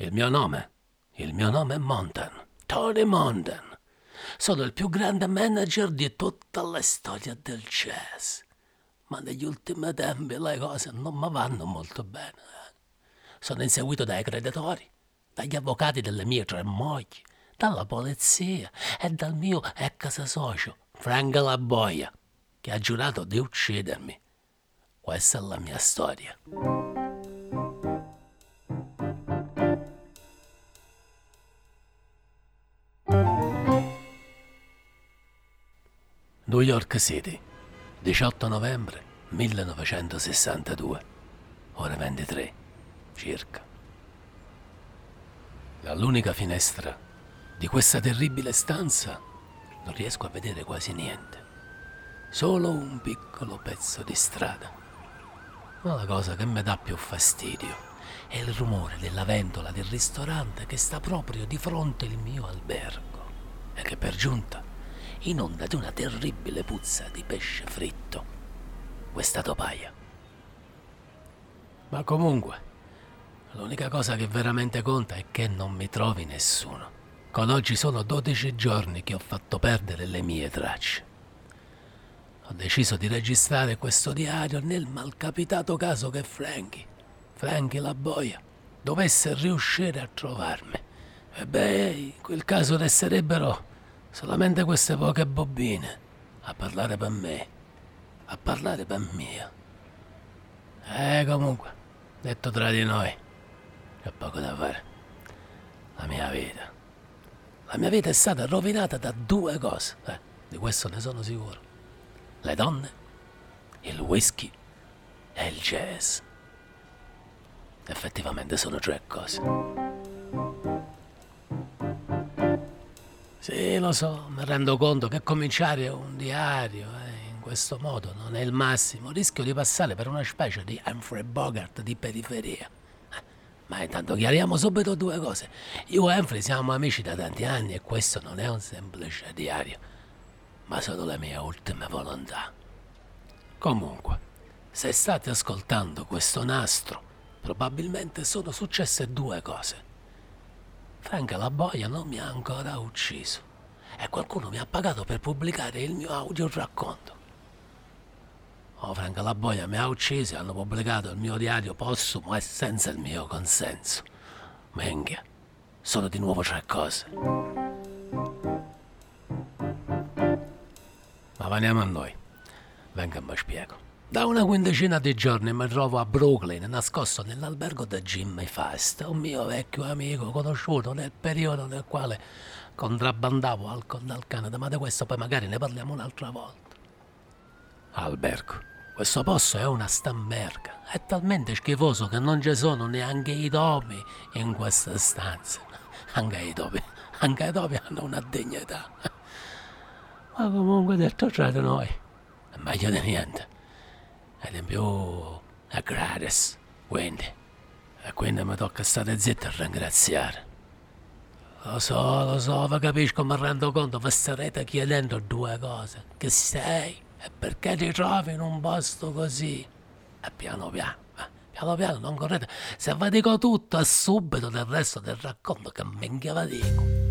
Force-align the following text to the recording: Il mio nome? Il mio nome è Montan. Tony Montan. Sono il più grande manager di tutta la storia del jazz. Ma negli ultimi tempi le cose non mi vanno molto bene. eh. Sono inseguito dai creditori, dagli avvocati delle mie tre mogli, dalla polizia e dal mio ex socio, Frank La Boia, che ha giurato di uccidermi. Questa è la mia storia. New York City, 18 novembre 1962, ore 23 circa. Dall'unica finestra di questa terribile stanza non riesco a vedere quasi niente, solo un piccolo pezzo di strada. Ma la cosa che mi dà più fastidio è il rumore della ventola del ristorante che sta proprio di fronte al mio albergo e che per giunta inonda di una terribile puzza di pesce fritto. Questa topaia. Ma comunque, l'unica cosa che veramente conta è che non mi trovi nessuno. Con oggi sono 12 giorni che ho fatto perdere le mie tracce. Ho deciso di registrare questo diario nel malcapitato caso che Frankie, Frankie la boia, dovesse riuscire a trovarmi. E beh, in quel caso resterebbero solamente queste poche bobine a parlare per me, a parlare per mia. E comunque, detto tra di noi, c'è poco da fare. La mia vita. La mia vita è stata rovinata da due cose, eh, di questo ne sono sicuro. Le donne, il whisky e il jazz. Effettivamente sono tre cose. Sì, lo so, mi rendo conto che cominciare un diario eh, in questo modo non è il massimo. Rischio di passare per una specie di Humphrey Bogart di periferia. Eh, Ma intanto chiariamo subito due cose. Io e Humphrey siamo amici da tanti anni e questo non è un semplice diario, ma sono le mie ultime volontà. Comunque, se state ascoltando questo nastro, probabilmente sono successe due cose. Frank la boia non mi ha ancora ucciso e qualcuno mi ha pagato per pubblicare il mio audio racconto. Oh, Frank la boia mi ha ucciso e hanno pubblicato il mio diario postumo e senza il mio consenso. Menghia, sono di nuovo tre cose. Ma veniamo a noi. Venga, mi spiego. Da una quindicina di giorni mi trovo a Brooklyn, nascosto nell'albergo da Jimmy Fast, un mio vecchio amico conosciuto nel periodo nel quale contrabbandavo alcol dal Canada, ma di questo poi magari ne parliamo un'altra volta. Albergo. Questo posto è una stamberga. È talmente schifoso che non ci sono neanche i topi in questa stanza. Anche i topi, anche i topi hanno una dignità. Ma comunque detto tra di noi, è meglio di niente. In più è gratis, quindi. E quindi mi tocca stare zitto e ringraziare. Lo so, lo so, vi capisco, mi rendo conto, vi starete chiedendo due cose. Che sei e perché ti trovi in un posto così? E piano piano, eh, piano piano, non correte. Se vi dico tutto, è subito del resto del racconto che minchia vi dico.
Il 0.00 0.12
mio 0.12 0.28
nome? 0.28 0.70
Il 1.14 1.34
mio 1.34 1.50
nome 1.50 1.74
è 1.74 1.78
Montan. 1.78 2.30
Tony 2.66 3.02
Montan. 3.02 3.76
Sono 4.36 4.62
il 4.62 4.72
più 4.72 4.88
grande 4.88 5.26
manager 5.26 5.90
di 5.90 6.14
tutta 6.14 6.62
la 6.62 6.80
storia 6.82 7.36
del 7.42 7.60
jazz. 7.62 8.42
Ma 9.08 9.18
negli 9.18 9.42
ultimi 9.42 9.92
tempi 9.94 10.38
le 10.38 10.56
cose 10.56 10.92
non 10.92 11.16
mi 11.16 11.28
vanno 11.28 11.64
molto 11.64 12.04
bene. 12.04 12.30
eh. 12.30 12.74
Sono 13.40 13.64
inseguito 13.64 14.04
dai 14.04 14.22
creditori, 14.22 14.88
dagli 15.34 15.56
avvocati 15.56 16.00
delle 16.00 16.24
mie 16.24 16.44
tre 16.44 16.62
mogli, 16.62 17.20
dalla 17.56 17.84
polizia 17.84 18.70
e 19.00 19.10
dal 19.10 19.34
mio 19.34 19.60
ex 19.74 20.22
socio, 20.22 20.76
Frank 20.92 21.34
La 21.34 21.58
Boia, 21.58 22.12
che 22.60 22.70
ha 22.70 22.78
giurato 22.78 23.24
di 23.24 23.38
uccidermi. 23.38 24.20
Questa 25.00 25.38
è 25.38 25.40
la 25.40 25.58
mia 25.58 25.78
storia. 25.78 26.38
New 36.50 36.60
York 36.60 36.96
City, 36.96 37.38
18 38.00 38.48
novembre 38.48 39.02
1962, 39.28 41.04
ore 41.74 41.96
23 41.96 42.52
circa. 43.14 43.62
Dall'unica 45.82 46.32
finestra 46.32 46.98
di 47.58 47.66
questa 47.66 48.00
terribile 48.00 48.52
stanza 48.52 49.20
non 49.84 49.92
riesco 49.92 50.24
a 50.24 50.30
vedere 50.30 50.64
quasi 50.64 50.94
niente, 50.94 51.44
solo 52.30 52.70
un 52.70 52.98
piccolo 53.02 53.60
pezzo 53.62 54.02
di 54.02 54.14
strada. 54.14 54.72
Ma 55.82 55.94
la 55.96 56.06
cosa 56.06 56.34
che 56.34 56.46
mi 56.46 56.62
dà 56.62 56.78
più 56.78 56.96
fastidio 56.96 57.76
è 58.26 58.38
il 58.38 58.54
rumore 58.54 58.96
della 58.98 59.26
ventola 59.26 59.70
del 59.70 59.84
ristorante 59.84 60.64
che 60.64 60.78
sta 60.78 60.98
proprio 60.98 61.44
di 61.44 61.58
fronte 61.58 62.06
al 62.06 62.16
mio 62.16 62.46
albergo 62.46 63.26
e 63.74 63.82
che 63.82 63.98
per 63.98 64.16
giunta 64.16 64.67
inonda 65.20 65.66
di 65.66 65.74
una 65.74 65.92
terribile 65.92 66.62
puzza 66.62 67.08
di 67.12 67.24
pesce 67.24 67.64
fritto. 67.66 68.24
Questa 69.12 69.42
topaia. 69.42 69.92
Ma 71.88 72.04
comunque, 72.04 72.60
l'unica 73.52 73.88
cosa 73.88 74.14
che 74.16 74.28
veramente 74.28 74.82
conta 74.82 75.16
è 75.16 75.24
che 75.30 75.48
non 75.48 75.72
mi 75.72 75.88
trovi 75.88 76.24
nessuno. 76.24 76.96
Con 77.30 77.50
oggi 77.50 77.76
sono 77.76 78.02
12 78.02 78.54
giorni 78.54 79.02
che 79.02 79.14
ho 79.14 79.18
fatto 79.18 79.58
perdere 79.58 80.06
le 80.06 80.22
mie 80.22 80.50
tracce. 80.50 81.04
Ho 82.44 82.52
deciso 82.52 82.96
di 82.96 83.08
registrare 83.08 83.76
questo 83.76 84.12
diario 84.12 84.60
nel 84.60 84.86
malcapitato 84.86 85.76
caso 85.76 86.10
che 86.10 86.22
Frankie, 86.22 86.86
Frankie 87.34 87.80
la 87.80 87.94
boia, 87.94 88.40
dovesse 88.80 89.34
riuscire 89.34 90.00
a 90.00 90.08
trovarmi. 90.12 90.80
E 91.34 91.46
beh, 91.46 91.90
in 91.90 92.20
quel 92.22 92.44
caso 92.44 92.76
resterebbero 92.76 93.67
solamente 94.10 94.64
queste 94.64 94.96
poche 94.96 95.26
bobine 95.26 96.06
a 96.42 96.54
parlare 96.54 96.96
per 96.96 97.10
me, 97.10 97.46
a 98.26 98.36
parlare 98.36 98.84
per 98.84 99.00
mia. 99.12 99.50
E 100.84 101.24
comunque, 101.26 101.70
detto 102.20 102.50
tra 102.50 102.70
di 102.70 102.84
noi, 102.84 103.14
c'è 104.02 104.10
poco 104.12 104.40
da 104.40 104.54
fare. 104.54 104.82
La 105.96 106.06
mia 106.06 106.30
vita. 106.30 106.72
La 107.66 107.76
mia 107.76 107.90
vita 107.90 108.08
è 108.08 108.14
stata 108.14 108.46
rovinata 108.46 108.96
da 108.96 109.12
due 109.12 109.58
cose, 109.58 109.96
eh, 110.06 110.18
di 110.48 110.56
questo 110.56 110.88
ne 110.88 111.00
sono 111.00 111.22
sicuro. 111.22 111.60
Le 112.40 112.54
donne, 112.54 112.90
il 113.82 114.00
whisky 114.00 114.50
e 115.34 115.48
il 115.48 115.58
jazz. 115.60 116.20
Effettivamente 117.86 118.56
sono 118.56 118.78
tre 118.78 119.02
cose. 119.06 119.77
Sì, 123.78 123.84
lo 123.84 123.92
so, 123.92 124.24
mi 124.30 124.44
rendo 124.44 124.76
conto 124.76 125.06
che 125.06 125.22
cominciare 125.22 125.86
un 125.86 126.16
diario 126.16 126.88
eh, 126.88 127.28
in 127.28 127.38
questo 127.38 127.78
modo 127.80 128.12
non 128.12 128.34
è 128.34 128.40
il 128.40 128.50
massimo. 128.50 129.12
Rischio 129.12 129.44
di 129.44 129.54
passare 129.54 129.94
per 129.94 130.08
una 130.08 130.24
specie 130.24 130.64
di 130.64 130.82
Humphrey 130.84 131.22
Bogart 131.22 131.82
di 131.82 131.94
periferia. 131.94 132.68
Eh, 133.08 133.22
Ma 133.66 133.80
intanto 133.80 134.16
chiariamo 134.16 134.56
subito 134.56 134.96
due 134.96 135.20
cose. 135.20 135.48
Io 135.86 136.10
e 136.10 136.18
Humphrey 136.18 136.42
siamo 136.42 136.72
amici 136.72 137.02
da 137.02 137.14
tanti 137.14 137.44
anni 137.44 137.74
e 137.74 137.80
questo 137.80 138.20
non 138.20 138.40
è 138.40 138.48
un 138.48 138.58
semplice 138.58 139.30
diario, 139.32 139.78
ma 140.64 140.80
sono 140.80 141.04
le 141.04 141.16
mie 141.16 141.36
ultime 141.36 141.86
volontà. 141.88 142.52
Comunque, 143.58 144.18
se 144.72 144.90
state 144.90 145.30
ascoltando 145.30 146.04
questo 146.04 146.42
nastro, 146.42 147.00
probabilmente 147.40 148.24
sono 148.24 148.50
successe 148.50 149.12
due 149.12 149.40
cose. 149.40 149.84
Frank 150.98 151.30
la 151.30 151.50
boia 151.52 151.86
non 151.86 152.08
mi 152.08 152.18
ha 152.18 152.26
ancora 152.26 152.76
ucciso 152.80 153.46
e 153.98 154.08
qualcuno 154.08 154.48
mi 154.48 154.58
ha 154.58 154.66
pagato 154.66 155.04
per 155.04 155.18
pubblicare 155.18 155.80
il 155.80 155.94
mio 155.94 156.10
audio 156.10 156.48
racconto. 156.52 157.16
Oh, 158.80 158.94
Frank 158.94 159.16
la 159.16 159.34
boia 159.34 159.66
mi 159.66 159.76
ha 159.76 159.88
ucciso 159.88 160.34
e 160.34 160.38
hanno 160.38 160.52
pubblicato 160.52 161.10
il 161.10 161.16
mio 161.16 161.36
diario 161.36 161.74
postumo 161.74 162.36
e 162.36 162.40
senza 162.40 162.90
il 162.90 162.98
mio 162.98 163.26
consenso. 163.26 164.04
Menghia, 164.72 165.20
sono 165.80 166.06
di 166.06 166.20
nuovo 166.20 166.42
tre 166.42 166.62
cose. 166.64 167.06
Ma 171.38 171.48
veniamo 171.48 171.80
a 171.80 171.84
noi. 171.84 172.14
Venga, 172.92 173.20
mi 173.20 173.36
spiego. 173.36 173.87
Da 174.10 174.24
una 174.24 174.42
quindicina 174.42 174.98
di 174.98 175.12
giorni 175.12 175.52
mi 175.52 175.68
trovo 175.68 175.98
a 175.98 176.06
Brooklyn, 176.06 176.64
nascosto 176.66 177.22
nell'albergo 177.22 177.84
da 177.84 178.00
Jimmy 178.00 178.46
Fast, 178.46 179.04
un 179.06 179.18
mio 179.18 179.44
vecchio 179.44 179.84
amico 179.84 180.30
conosciuto 180.30 180.94
nel 180.94 181.12
periodo 181.12 181.66
nel 181.66 181.84
quale 181.86 182.18
contrabbandavo 182.74 183.68
alcol 183.68 184.00
dal 184.00 184.26
Canada, 184.26 184.56
ma 184.56 184.70
di 184.70 184.76
questo 184.76 185.04
poi 185.04 185.18
magari 185.18 185.46
ne 185.46 185.58
parliamo 185.58 185.92
un'altra 185.92 186.30
volta. 186.30 186.74
Albergo. 187.92 188.54
Questo 188.94 189.22
posto 189.22 189.58
è 189.58 189.66
una 189.66 189.86
stamberga. 189.86 190.84
È 190.90 191.04
talmente 191.04 191.54
schifoso 191.54 192.08
che 192.08 192.18
non 192.18 192.40
ci 192.40 192.54
sono 192.54 192.86
neanche 192.86 193.32
i 193.32 193.50
topi 193.50 194.02
in 194.34 194.54
questa 194.54 194.96
stanza. 194.96 195.60
Anche 196.14 196.38
i 196.38 196.54
topi, 196.54 196.82
anche 197.18 197.44
i 197.44 197.52
topi 197.52 197.78
hanno 197.86 198.04
una 198.04 198.24
dignità. 198.26 198.90
Ma 200.34 200.50
comunque 200.50 200.96
detto 200.96 201.28
tra 201.28 201.50
di 201.50 201.60
noi, 201.60 201.86
è 201.86 202.56
meglio 202.56 202.88
di 202.88 203.00
niente. 203.00 203.56
In 204.42 204.64
più 204.64 205.38
è 205.68 205.82
gratis, 205.82 206.56
quindi. 206.86 207.24
E 208.02 208.12
quindi 208.12 208.44
mi 208.44 208.56
tocca 208.56 208.82
stare 208.82 209.18
zitto 209.18 209.46
e 209.46 209.50
ringraziare. 209.56 210.46
Lo 211.62 211.78
so, 211.80 212.24
lo 212.24 212.38
so, 212.38 212.66
vi 212.68 212.78
capisco, 212.78 213.24
mi 213.24 213.36
rendo 213.36 213.72
conto, 213.72 213.98
vi 213.98 214.10
starete 214.10 214.64
chiedendo 214.64 215.18
due 215.18 215.58
cose. 215.58 216.04
Che 216.16 216.30
sei 216.30 216.96
e 217.20 217.30
perché 217.36 217.76
ti 217.76 217.92
trovi 217.92 218.32
in 218.32 218.40
un 218.40 218.60
posto 218.60 219.12
così? 219.12 219.66
E 220.20 220.30
piano 220.34 220.70
piano, 220.70 220.96
eh, 221.16 221.28
piano 221.50 221.74
piano, 221.74 221.98
non 221.98 222.14
correte. 222.14 222.48
Se 222.76 222.94
vi 222.94 223.10
dico 223.10 223.38
tutto, 223.38 223.78
è 223.78 223.84
subito 223.84 224.48
del 224.48 224.64
resto 224.64 225.00
del 225.00 225.16
racconto 225.16 225.70
che 225.70 225.84
minchia 225.84 226.44
vi 226.44 226.60
dico. 226.60 227.07